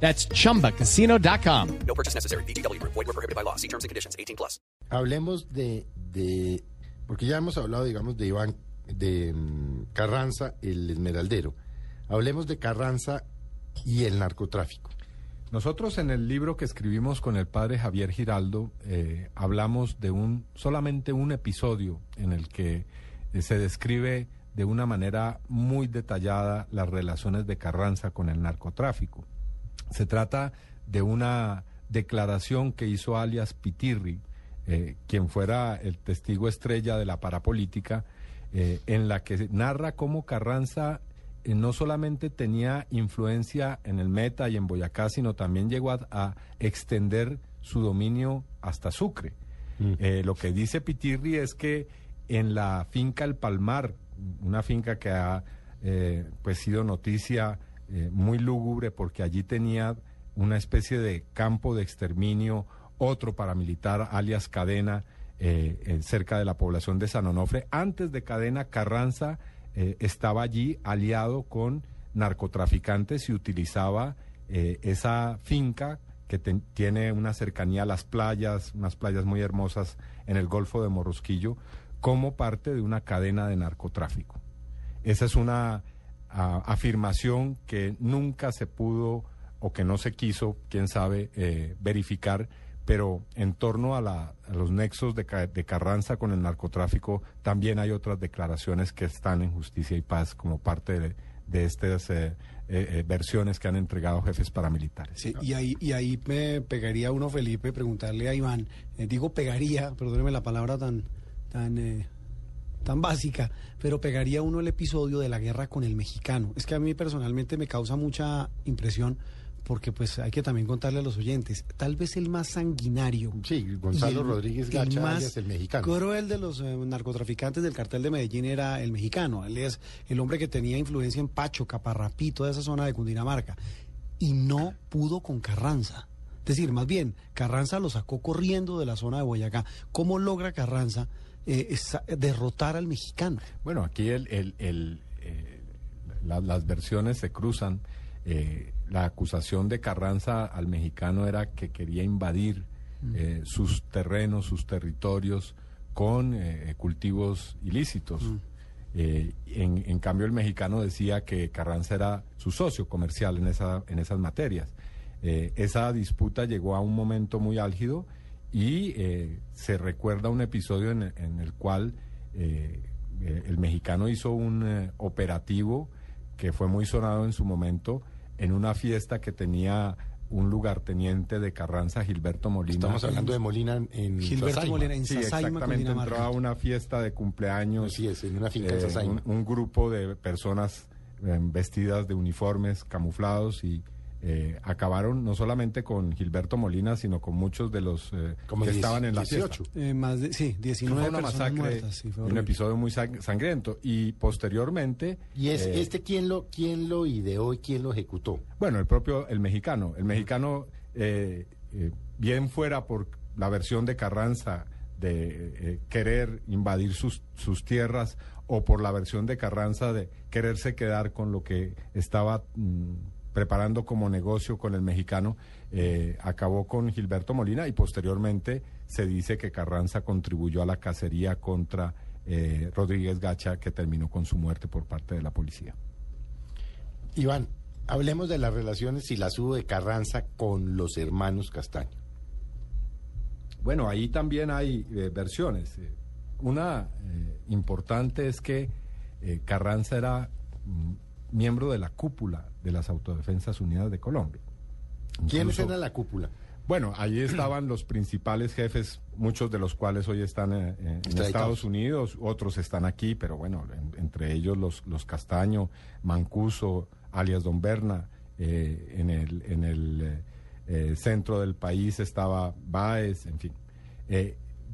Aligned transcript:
That's 0.00 0.28
chumbacasino.com. 0.28 1.78
No 1.86 1.94
purchase 1.94 2.14
necessary. 2.14 2.44
BGW. 2.44 2.80
Void 2.80 2.94
were 2.94 3.12
prohibited 3.12 3.34
by 3.34 3.42
law. 3.42 3.56
See 3.56 3.68
terms 3.68 3.84
and 3.84 3.88
conditions. 3.88 4.14
18 4.18 4.36
plus. 4.36 4.60
Hablemos 4.90 5.48
de, 5.52 5.84
de, 6.12 6.62
porque 7.06 7.26
ya 7.26 7.38
hemos 7.38 7.58
hablado, 7.58 7.84
digamos, 7.84 8.16
de 8.16 8.26
Iván, 8.26 8.56
de 8.86 9.32
mm, 9.32 9.92
Carranza, 9.92 10.54
el 10.62 10.88
esmeraldero. 10.90 11.54
Hablemos 12.08 12.46
de 12.46 12.58
Carranza 12.58 13.24
y 13.84 14.04
el 14.04 14.18
narcotráfico. 14.18 14.90
Nosotros 15.52 15.98
en 15.98 16.10
el 16.10 16.28
libro 16.28 16.56
que 16.56 16.64
escribimos 16.64 17.20
con 17.20 17.36
el 17.36 17.46
padre 17.46 17.78
Javier 17.78 18.10
Giraldo 18.10 18.72
eh, 18.84 19.30
hablamos 19.34 20.00
de 20.00 20.10
un 20.10 20.44
solamente 20.54 21.12
un 21.12 21.30
episodio 21.30 22.00
en 22.16 22.32
el 22.32 22.48
que 22.48 22.84
eh, 23.32 23.42
se 23.42 23.56
describe 23.56 24.28
de 24.54 24.64
una 24.64 24.86
manera 24.86 25.40
muy 25.48 25.86
detallada 25.86 26.66
las 26.72 26.88
relaciones 26.88 27.46
de 27.46 27.58
Carranza 27.58 28.10
con 28.10 28.28
el 28.28 28.42
narcotráfico. 28.42 29.24
Se 29.90 30.06
trata 30.06 30.52
de 30.86 31.02
una 31.02 31.64
declaración 31.88 32.72
que 32.72 32.86
hizo 32.86 33.16
alias 33.16 33.54
Pitirri, 33.54 34.20
eh, 34.66 34.96
quien 35.06 35.28
fuera 35.28 35.76
el 35.76 35.98
testigo 35.98 36.48
estrella 36.48 36.96
de 36.98 37.04
la 37.04 37.20
parapolítica, 37.20 38.04
eh, 38.52 38.80
en 38.86 39.08
la 39.08 39.22
que 39.22 39.48
narra 39.50 39.92
cómo 39.92 40.24
Carranza 40.24 41.00
eh, 41.44 41.54
no 41.54 41.72
solamente 41.72 42.30
tenía 42.30 42.86
influencia 42.90 43.80
en 43.84 43.98
el 43.98 44.08
Meta 44.08 44.48
y 44.48 44.56
en 44.56 44.66
Boyacá, 44.66 45.08
sino 45.08 45.34
también 45.34 45.68
llegó 45.68 45.90
a, 45.90 46.06
a 46.10 46.36
extender 46.58 47.38
su 47.60 47.80
dominio 47.80 48.44
hasta 48.60 48.90
Sucre. 48.90 49.34
Eh, 49.78 50.22
lo 50.24 50.34
que 50.34 50.52
dice 50.52 50.80
Pitirri 50.80 51.36
es 51.36 51.54
que 51.54 51.86
en 52.28 52.54
la 52.54 52.86
finca 52.88 53.24
El 53.24 53.36
Palmar, 53.36 53.92
una 54.40 54.62
finca 54.62 54.98
que 54.98 55.10
ha 55.10 55.44
pues 56.42 56.58
sido 56.58 56.82
noticia 56.82 57.58
eh, 57.88 58.10
muy 58.12 58.38
lúgubre 58.38 58.90
porque 58.90 59.22
allí 59.22 59.42
tenía 59.42 59.96
una 60.34 60.56
especie 60.56 60.98
de 60.98 61.24
campo 61.32 61.74
de 61.74 61.82
exterminio, 61.82 62.66
otro 62.98 63.34
paramilitar 63.34 64.08
alias 64.10 64.48
Cadena, 64.48 65.04
eh, 65.38 66.00
cerca 66.02 66.38
de 66.38 66.44
la 66.44 66.56
población 66.56 66.98
de 66.98 67.08
San 67.08 67.26
Onofre. 67.26 67.66
Antes 67.70 68.10
de 68.10 68.24
Cadena, 68.24 68.66
Carranza 68.66 69.38
eh, 69.74 69.96
estaba 70.00 70.42
allí 70.42 70.78
aliado 70.82 71.42
con 71.42 71.84
narcotraficantes 72.14 73.28
y 73.28 73.32
utilizaba 73.32 74.16
esa 74.48 75.40
finca 75.42 75.98
que 76.28 76.38
tiene 76.38 77.10
una 77.10 77.34
cercanía 77.34 77.82
a 77.82 77.86
las 77.86 78.04
playas, 78.04 78.72
unas 78.74 78.94
playas 78.94 79.24
muy 79.24 79.40
hermosas 79.40 79.96
en 80.26 80.36
el 80.36 80.46
Golfo 80.46 80.82
de 80.84 80.88
Morrosquillo, 80.88 81.56
como 82.00 82.36
parte 82.36 82.74
de 82.74 82.80
una 82.80 83.00
cadena 83.00 83.48
de 83.48 83.56
narcotráfico. 83.56 84.40
Esa 85.02 85.24
es 85.24 85.34
una 85.34 85.82
afirmación 86.30 87.56
que 87.66 87.96
nunca 87.98 88.52
se 88.52 88.66
pudo 88.66 89.24
o 89.58 89.72
que 89.72 89.84
no 89.84 89.96
se 89.98 90.12
quiso, 90.12 90.56
quién 90.68 90.86
sabe, 90.88 91.30
eh, 91.34 91.76
verificar, 91.80 92.48
pero 92.84 93.22
en 93.34 93.54
torno 93.54 93.96
a, 93.96 94.00
la- 94.00 94.34
los 94.52 94.70
nexos 94.70 95.14
de, 95.14 95.24
de 95.52 95.64
Carranza 95.64 96.16
con 96.18 96.32
el 96.32 96.42
narcotráfico, 96.42 97.22
también 97.42 97.78
hay 97.78 97.90
otras 97.90 98.20
declaraciones 98.20 98.92
que 98.92 99.06
están 99.06 99.42
en 99.42 99.50
Justicia 99.50 99.96
y 99.96 100.02
Paz 100.02 100.34
como 100.34 100.58
parte 100.58 101.00
de, 101.00 101.16
de 101.46 101.64
estas 101.64 102.10
eh, 102.10 102.36
eh, 102.68 102.86
eh, 102.90 103.04
versiones 103.06 103.58
que 103.58 103.68
han 103.68 103.76
entregado 103.76 104.22
jefes 104.22 104.50
paramilitares. 104.50 105.20
Sí, 105.20 105.34
y 105.40 105.54
ahí, 105.54 105.74
y 105.80 105.92
ahí 105.92 106.20
me 106.26 106.60
pegaría 106.60 107.10
uno, 107.12 107.28
Felipe, 107.30 107.72
preguntarle 107.72 108.28
a 108.28 108.34
Iván, 108.34 108.68
digo 108.98 109.32
pegaría, 109.32 109.92
perdóneme 109.92 110.30
la 110.30 110.42
palabra 110.42 110.76
tan, 110.78 111.02
tan, 111.50 111.78
tan 112.86 113.02
básica, 113.02 113.50
pero 113.82 114.00
pegaría 114.00 114.40
uno 114.40 114.60
el 114.60 114.68
episodio 114.68 115.18
de 115.18 115.28
la 115.28 115.38
guerra 115.40 115.66
con 115.66 115.82
el 115.84 115.94
mexicano. 115.96 116.52
Es 116.56 116.64
que 116.64 116.74
a 116.74 116.78
mí 116.78 116.94
personalmente 116.94 117.56
me 117.58 117.66
causa 117.66 117.96
mucha 117.96 118.48
impresión 118.64 119.18
porque 119.64 119.90
pues 119.90 120.20
hay 120.20 120.30
que 120.30 120.44
también 120.44 120.64
contarle 120.68 121.00
a 121.00 121.02
los 121.02 121.16
oyentes, 121.16 121.64
tal 121.76 121.96
vez 121.96 122.16
el 122.16 122.28
más 122.28 122.46
sanguinario. 122.46 123.32
Sí, 123.42 123.66
Gonzalo 123.80 124.20
el- 124.20 124.26
Rodríguez 124.28 124.70
Gacha, 124.70 125.16
alias 125.16 125.36
el 125.36 125.46
mexicano. 125.46 125.82
cruel 125.84 126.28
de 126.28 126.38
los 126.38 126.60
eh, 126.60 126.76
narcotraficantes 126.76 127.64
del 127.64 127.72
cartel 127.74 128.04
de 128.04 128.10
Medellín 128.12 128.44
era 128.44 128.80
el 128.80 128.92
mexicano. 128.92 129.44
Él 129.44 129.58
es 129.58 129.80
el 130.08 130.20
hombre 130.20 130.38
que 130.38 130.46
tenía 130.46 130.78
influencia 130.78 131.18
en 131.18 131.26
Pacho, 131.26 131.66
Caparrapí, 131.66 132.30
toda 132.30 132.52
esa 132.52 132.62
zona 132.62 132.86
de 132.86 132.94
Cundinamarca. 132.94 133.56
Y 134.20 134.32
no 134.34 134.72
pudo 134.88 135.18
con 135.20 135.40
Carranza. 135.40 136.06
Es 136.46 136.56
decir, 136.56 136.70
más 136.70 136.86
bien, 136.86 137.14
Carranza 137.34 137.80
lo 137.80 137.90
sacó 137.90 138.20
corriendo 138.22 138.78
de 138.78 138.86
la 138.86 138.94
zona 138.94 139.16
de 139.16 139.24
Boyacá. 139.24 139.64
¿Cómo 139.90 140.18
logra 140.20 140.52
Carranza 140.52 141.08
eh, 141.44 141.76
derrotar 142.16 142.76
al 142.76 142.86
mexicano? 142.86 143.38
Bueno, 143.64 143.82
aquí 143.82 144.08
el, 144.10 144.28
el- 144.28 144.54
el, 144.58 145.00
eh, 145.22 145.60
la- 146.24 146.40
las 146.40 146.64
versiones 146.64 147.18
se 147.18 147.32
cruzan. 147.32 147.80
Eh, 148.24 148.72
la 148.88 149.04
acusación 149.04 149.68
de 149.68 149.80
Carranza 149.80 150.44
al 150.44 150.68
mexicano 150.68 151.26
era 151.26 151.46
que 151.50 151.70
quería 151.70 152.04
invadir 152.04 152.64
eh, 153.14 153.42
sus 153.44 153.82
terrenos, 153.82 154.46
sus 154.46 154.66
territorios 154.66 155.54
con 155.94 156.32
eh, 156.34 156.74
cultivos 156.78 157.56
ilícitos. 157.64 158.22
Eh, 158.94 159.32
en, 159.46 159.82
en 159.86 159.98
cambio, 159.98 160.26
el 160.26 160.32
mexicano 160.32 160.80
decía 160.80 161.24
que 161.24 161.50
Carranza 161.50 161.96
era 161.96 162.22
su 162.36 162.50
socio 162.52 162.88
comercial 162.88 163.36
en, 163.36 163.48
esa, 163.48 163.82
en 163.88 163.98
esas 163.98 164.18
materias. 164.20 164.68
Eh, 165.22 165.52
esa 165.56 165.92
disputa 165.92 166.44
llegó 166.44 166.76
a 166.76 166.80
un 166.80 166.94
momento 166.94 167.40
muy 167.40 167.58
álgido 167.58 168.06
y 168.52 168.92
eh, 168.96 169.40
se 169.52 169.76
recuerda 169.78 170.28
un 170.28 170.40
episodio 170.40 170.90
en, 170.90 171.02
en 171.16 171.40
el 171.40 171.52
cual 171.52 171.94
eh, 172.34 172.82
eh, 173.20 173.42
el 173.46 173.58
mexicano 173.58 174.08
hizo 174.08 174.32
un 174.32 174.62
eh, 174.66 174.92
operativo 174.98 175.88
que 176.36 176.52
fue 176.52 176.68
muy 176.68 176.84
sonado 176.86 177.24
en 177.24 177.32
su 177.32 177.44
momento 177.44 178.02
en 178.38 178.52
una 178.52 178.74
fiesta 178.74 179.20
que 179.20 179.32
tenía 179.32 179.96
un 180.28 180.50
lugarteniente 180.50 181.38
de 181.38 181.52
Carranza, 181.52 182.04
Gilberto 182.04 182.50
Molina. 182.50 182.74
Estamos 182.74 183.04
hablando 183.04 183.32
de 183.32 183.38
Molina 183.38 183.76
en- 183.92 184.20
Gilberto 184.20 184.54
Sasaima. 184.56 184.70
Molina 184.76 184.94
en 184.94 185.06
Sí, 185.06 185.16
exactamente. 185.18 185.90
Entró 185.90 186.16
a 186.18 186.30
una 186.30 186.54
fiesta 186.56 187.00
de 187.00 187.12
cumpleaños. 187.12 187.92
Así 187.92 188.08
es, 188.08 188.22
en 188.24 188.36
una 188.36 188.50
finca 188.50 188.72
en 188.72 188.78
eh, 188.78 188.80
Sasaima. 188.80 189.22
un, 189.24 189.36
un 189.36 189.44
grupo 189.44 189.88
de 189.90 190.14
personas 190.16 190.88
eh, 191.24 191.38
vestidas 191.40 192.06
de 192.08 192.14
uniformes 192.14 192.84
camuflados 192.84 193.62
y 193.64 193.82
eh, 194.22 194.58
acabaron 194.62 195.24
no 195.24 195.34
solamente 195.34 195.82
con 195.84 196.12
Gilberto 196.12 196.56
Molina, 196.56 196.96
sino 196.96 197.20
con 197.20 197.34
muchos 197.34 197.70
de 197.70 197.80
los 197.80 198.10
eh, 198.12 198.34
Como 198.46 198.64
que 198.64 198.70
estaban 198.72 199.04
en 199.04 199.14
la 199.14 199.22
18. 199.22 199.64
fiesta. 199.64 199.80
Eh, 199.80 199.94
más 199.94 200.20
de, 200.20 200.32
sí, 200.32 200.56
19 200.58 201.00
Fue 201.00 201.08
una 201.10 201.18
personas 201.20 201.52
masacre, 201.52 201.60
muertas. 201.70 201.94
sí, 201.96 202.10
fue 202.10 202.24
un 202.24 202.38
episodio 202.38 202.76
muy 202.76 202.90
sang- 202.90 203.20
sangriento. 203.20 203.78
Y 203.82 204.12
posteriormente... 204.12 205.18
¿Y 205.34 205.50
es 205.50 205.66
eh, 205.66 205.80
este 205.80 206.02
quién 206.02 206.28
lo, 206.28 206.46
quién 206.50 206.88
lo 206.88 207.06
ideó 207.06 207.52
y 207.52 207.58
quién 207.58 207.82
lo 207.82 207.92
ejecutó? 207.92 208.40
Bueno, 208.58 208.78
el 208.78 208.86
propio, 208.86 209.28
el 209.28 209.40
mexicano. 209.40 209.94
El 209.96 210.04
mexicano, 210.04 210.66
eh, 210.94 211.46
eh, 211.74 211.90
bien 212.18 212.48
fuera 212.48 212.86
por 212.86 213.06
la 213.36 213.48
versión 213.48 213.84
de 213.84 213.96
Carranza 213.96 214.66
de 214.98 215.52
eh, 215.74 215.80
querer 215.90 216.40
invadir 216.48 216.94
sus, 216.94 217.20
sus 217.34 217.64
tierras 217.66 218.16
o 218.46 218.64
por 218.64 218.80
la 218.80 218.92
versión 218.92 219.26
de 219.26 219.36
Carranza 219.36 219.92
de 219.92 220.08
quererse 220.30 220.74
quedar 220.74 221.12
con 221.12 221.32
lo 221.32 221.42
que 221.42 221.74
estaba 221.92 222.44
mm, 222.54 222.92
preparando 223.36 223.84
como 223.84 224.08
negocio 224.08 224.56
con 224.56 224.74
el 224.74 224.80
mexicano, 224.80 225.36
eh, 225.70 226.16
acabó 226.22 226.66
con 226.66 226.90
Gilberto 226.90 227.34
Molina 227.34 227.68
y 227.68 227.72
posteriormente 227.72 228.62
se 228.86 229.06
dice 229.06 229.36
que 229.36 229.52
Carranza 229.52 230.00
contribuyó 230.00 230.62
a 230.62 230.64
la 230.64 230.78
cacería 230.78 231.36
contra 231.36 231.94
eh, 232.24 232.70
Rodríguez 232.74 233.20
Gacha 233.20 233.58
que 233.58 233.70
terminó 233.70 234.08
con 234.08 234.24
su 234.24 234.38
muerte 234.38 234.68
por 234.68 234.86
parte 234.86 235.16
de 235.16 235.20
la 235.20 235.32
policía. 235.32 235.74
Iván, 237.14 237.48
hablemos 237.86 238.30
de 238.30 238.38
las 238.38 238.54
relaciones 238.54 239.10
y 239.10 239.18
las 239.18 239.38
hubo 239.38 239.54
de 239.54 239.66
Carranza 239.66 240.24
con 240.38 240.78
los 240.78 240.96
hermanos 240.96 241.50
Castaño. 241.50 241.98
Bueno, 243.60 243.86
ahí 243.86 244.08
también 244.08 244.50
hay 244.50 244.86
eh, 244.92 245.10
versiones. 245.12 245.78
Una 246.40 246.88
importante 247.50 248.28
es 248.28 248.40
que 248.40 248.70
Carranza 249.44 249.98
era 249.98 250.30
mm, 250.64 251.05
miembro 251.36 251.70
de 251.70 251.78
la 251.78 251.90
cúpula 251.90 252.48
de 252.64 252.72
las 252.72 252.88
Autodefensas 252.88 253.60
Unidas 253.60 253.90
de 253.90 254.00
Colombia. 254.00 254.40
¿Quiénes 255.28 255.54
Incluso- 255.54 255.62
eran 255.64 255.80
la 255.80 255.92
cúpula? 255.92 256.30
Bueno, 256.66 256.92
allí 256.96 257.20
estaban 257.30 257.68
los 257.68 257.84
principales 257.84 258.54
jefes, 258.54 259.00
muchos 259.16 259.50
de 259.50 259.58
los 259.58 259.74
cuales 259.74 260.08
hoy 260.08 260.22
están 260.22 260.52
eh, 260.52 260.74
eh, 260.80 261.00
en. 261.04 261.18
Estados 261.22 261.62
Unidos, 261.62 262.16
otros 262.20 262.58
están 262.58 262.84
aquí, 262.84 263.14
pero 263.14 263.36
bueno, 263.36 263.64
en- 263.72 263.98
entre 264.02 264.32
ellos 264.32 264.56
los, 264.56 264.82
los 264.86 265.04
Castaño, 265.04 265.70
Mancuso, 266.02 266.88
alias 267.12 267.44
Don 267.44 267.60
Berna, 267.60 268.08
eh, 268.38 268.94
en 268.98 269.10
el, 269.10 269.42
en 269.46 269.64
el 269.64 270.22
eh, 270.66 270.94
centro 270.96 271.40
del 271.40 271.54
país 271.54 272.00
estaba 272.00 272.54
Báez, 272.66 273.26
en 273.26 273.38
fin. 273.38 273.52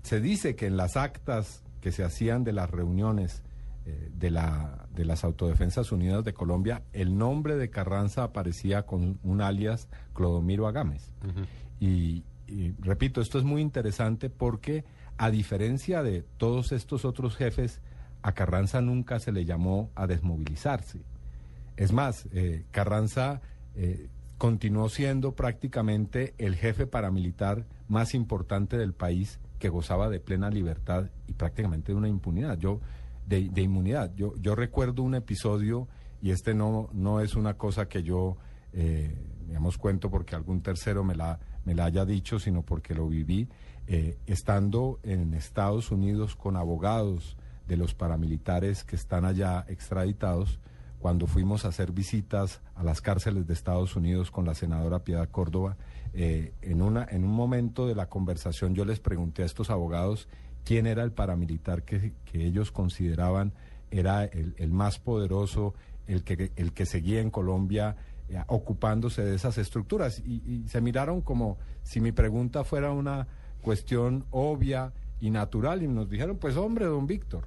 Se 0.03 0.21
dice 0.21 0.57
que 0.57 0.67
en 0.67 0.77
las 0.77 0.97
actas 0.97 1.63
que 1.81 1.93
se 1.93 2.03
hacían 2.05 2.43
de 2.45 2.53
las 2.53 2.71
reuniones 2.71 3.43
eh, 3.85 4.11
de, 4.15 4.31
la, 4.31 4.87
de 4.95 5.05
las 5.05 5.25
Autodefensas 5.25 5.93
Unidas 5.93 6.25
de 6.25 6.35
Colombia, 6.35 6.83
el 6.93 7.17
nombre 7.17 7.57
de 7.57 7.71
Carranza 7.71 8.23
aparecía 8.25 8.87
con 8.87 9.19
un 9.23 9.41
alias 9.41 9.89
Clodomiro 10.15 10.67
Agames. 10.67 11.13
y, 11.81 12.25
y 12.47 12.73
repito, 12.81 13.21
esto 13.21 13.39
es 13.39 13.45
muy 13.45 13.63
interesante 13.63 14.29
porque 14.31 14.85
a 15.17 15.31
diferencia 15.31 16.03
de 16.03 16.23
todos 16.37 16.73
estos 16.73 17.05
otros 17.05 17.37
jefes, 17.37 17.81
a 18.23 18.33
Carranza 18.33 18.81
nunca 18.81 19.19
se 19.19 19.33
le 19.33 19.45
llamó 19.45 19.91
a 19.95 20.07
desmovilizarse. 20.07 21.01
Es 21.77 21.93
más, 21.93 22.29
eh, 22.33 22.65
Carranza 22.71 23.41
eh, 23.75 24.09
continuó 24.39 24.89
siendo 24.89 25.35
prácticamente 25.35 26.35
el 26.39 26.57
jefe 26.57 26.87
paramilitar 26.87 27.67
más 27.89 28.15
importante 28.15 28.77
del 28.77 28.93
país 28.93 29.39
que 29.59 29.69
gozaba 29.69 30.09
de 30.09 30.21
plena 30.21 30.51
libertad 30.51 31.11
y 31.29 31.33
prácticamente 31.33 31.93
de 31.93 31.99
una 31.99 32.09
impunidad. 32.09 32.59
Yo, 32.59 32.81
de, 33.27 33.49
de 33.49 33.63
inmunidad. 33.63 34.15
Yo, 34.15 34.35
yo 34.41 34.55
recuerdo 34.55 35.03
un 35.03 35.15
episodio, 35.15 35.89
y 36.21 36.31
este 36.31 36.55
no, 36.55 36.89
no 36.93 37.21
es 37.21 37.35
una 37.35 37.55
cosa 37.55 37.89
que 37.89 38.03
yo, 38.03 38.37
eh, 38.73 39.17
digamos, 39.47 39.79
cuento 39.79 40.11
porque 40.11 40.37
algún 40.37 40.63
tercero 40.63 41.05
me 41.05 41.15
la, 41.15 41.41
me 41.65 41.75
la 41.75 41.87
haya 41.87 42.05
dicho, 42.05 42.39
sino 42.39 42.63
porque 42.63 42.95
lo 42.95 43.09
viví, 43.09 43.49
eh, 43.87 44.19
estando 44.27 45.01
en 45.03 45.35
Estados 45.35 45.91
Unidos 45.91 46.37
con 46.37 46.57
abogados 46.57 47.37
de 47.67 47.77
los 47.77 47.95
paramilitares 47.95 48.85
que 48.85 48.97
están 48.97 49.25
allá 49.25 49.65
extraditados, 49.69 50.61
cuando 50.99 51.27
fuimos 51.27 51.65
a 51.65 51.69
hacer 51.69 51.91
visitas 51.91 52.61
a 52.77 52.85
las 52.85 53.01
cárceles 53.01 53.49
de 53.49 53.55
Estados 53.55 53.97
Unidos 53.97 54.31
con 54.31 54.45
la 54.45 54.55
senadora 54.55 55.03
Piedad 55.03 55.29
Córdoba, 55.29 55.77
eh, 56.15 56.55
en, 56.63 56.81
una, 56.81 57.05
en 57.11 57.25
un 57.25 57.33
momento 57.33 57.89
de 57.89 57.97
la 57.97 58.09
conversación 58.09 58.75
yo 58.75 58.85
les 58.85 59.01
pregunté 59.01 59.43
a 59.43 59.47
estos 59.47 59.71
abogados 59.71 60.29
quién 60.65 60.87
era 60.87 61.03
el 61.03 61.13
paramilitar 61.13 61.83
que, 61.83 62.13
que 62.25 62.47
ellos 62.47 62.73
consideraban 62.73 63.53
era 63.91 64.25
el, 64.25 64.55
el, 64.57 64.71
más 64.71 64.99
poderoso, 64.99 65.75
el 66.07 66.25
que, 66.25 66.53
el 66.57 66.73
que 66.73 66.87
seguía 66.87 67.21
en 67.21 67.31
Colombia 67.31 67.97
eh, 68.29 68.43
ocupándose 68.47 69.23
de 69.23 69.35
esas 69.35 69.59
estructuras. 69.59 70.21
Y, 70.21 70.43
y 70.47 70.69
se 70.69 70.81
miraron 70.81 71.21
como 71.21 71.59
si 71.83 72.01
mi 72.01 72.13
pregunta 72.13 72.65
fuera 72.65 72.91
una 72.93 73.27
cuestión 73.61 74.25
obvia 74.31 74.93
y 75.21 75.31
natural 75.31 75.83
y 75.83 75.89
nos 75.89 76.09
dijeron, 76.09 76.39
pues 76.39 76.57
hombre, 76.57 76.87
don 76.87 77.07
Víctor, 77.07 77.47